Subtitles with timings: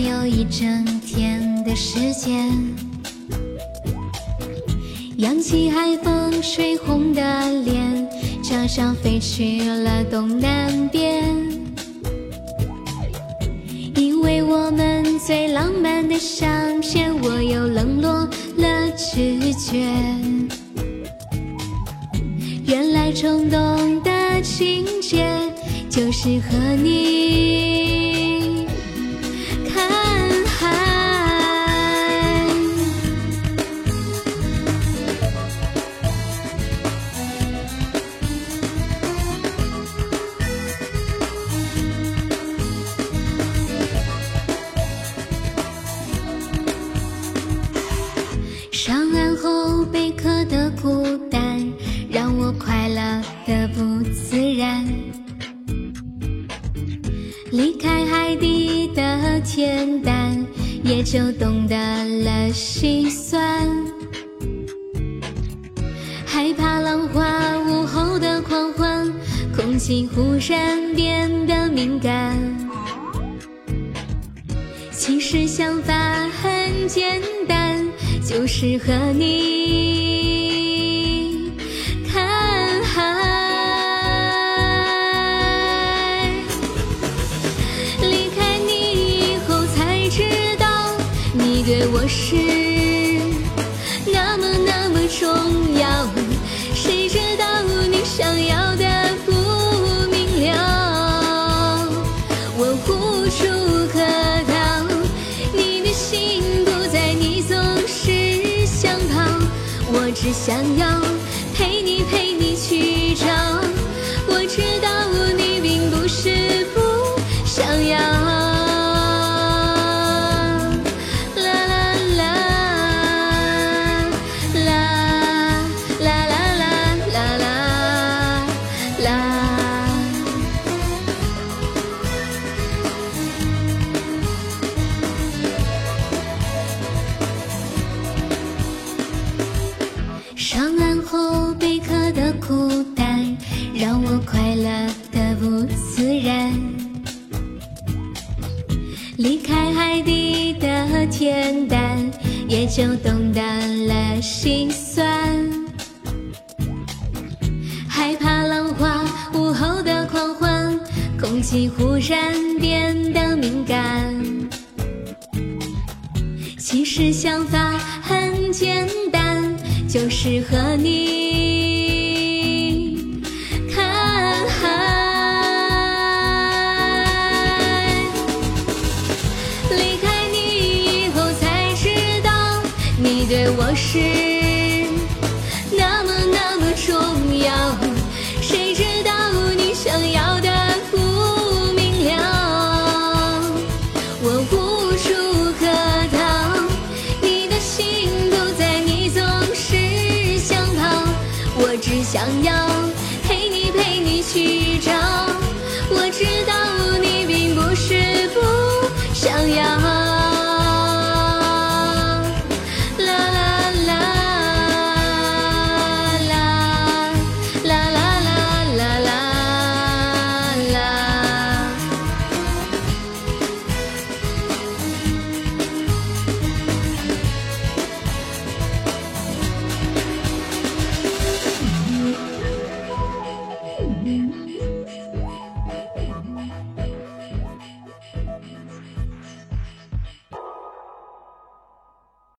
[0.00, 2.50] 有一整天的时间，
[5.18, 8.08] 扬起海风吹红的脸，
[8.42, 11.22] 悄悄飞去了东南边。
[13.94, 18.10] 因为我们最浪漫的相片，我又冷落
[18.56, 19.86] 了直觉。
[22.64, 25.28] 原来冲动的情节，
[25.90, 27.69] 就是和你
[57.50, 59.02] 离开海底的
[59.44, 60.46] 恬淡，
[60.84, 61.76] 也就懂得
[62.22, 63.68] 了心酸。
[66.24, 69.12] 害怕浪花午后的狂欢，
[69.54, 72.38] 空气忽然变得敏感。
[74.92, 77.84] 其实想法很简单，
[78.24, 80.09] 就是和你
[92.12, 92.34] 是
[94.12, 95.28] 那么那么重
[95.78, 96.08] 要。
[96.74, 97.44] 谁知道
[97.88, 98.84] 你想要的
[99.24, 99.30] 不
[100.10, 101.88] 明了，
[102.58, 102.90] 我无
[103.30, 103.38] 处
[103.92, 103.94] 可
[104.50, 104.52] 逃。
[105.54, 109.14] 你的心不在，你总是想跑，
[109.92, 110.84] 我只想要
[152.70, 153.42] 就懂得
[153.88, 155.04] 了心酸。
[157.88, 159.02] 害怕浪花
[159.34, 160.78] 午后的狂欢，
[161.20, 164.14] 空气忽然变得敏感。
[166.56, 169.52] 其实想法很简单，
[169.88, 171.19] 就是和你
[183.56, 183.98] 我是
[185.76, 186.94] 那么那么重
[187.38, 187.76] 要。
[188.40, 189.12] 谁知道
[189.56, 190.48] 你想要的
[190.90, 190.96] 不
[191.74, 193.42] 明了，
[194.22, 195.08] 我无处
[195.58, 195.66] 可
[196.16, 196.18] 逃。
[197.20, 199.20] 你的心不在，你总
[199.54, 201.04] 是想跑，
[201.56, 202.52] 我只想要
[203.24, 204.92] 陪你陪你去找。
[205.90, 206.54] 我知道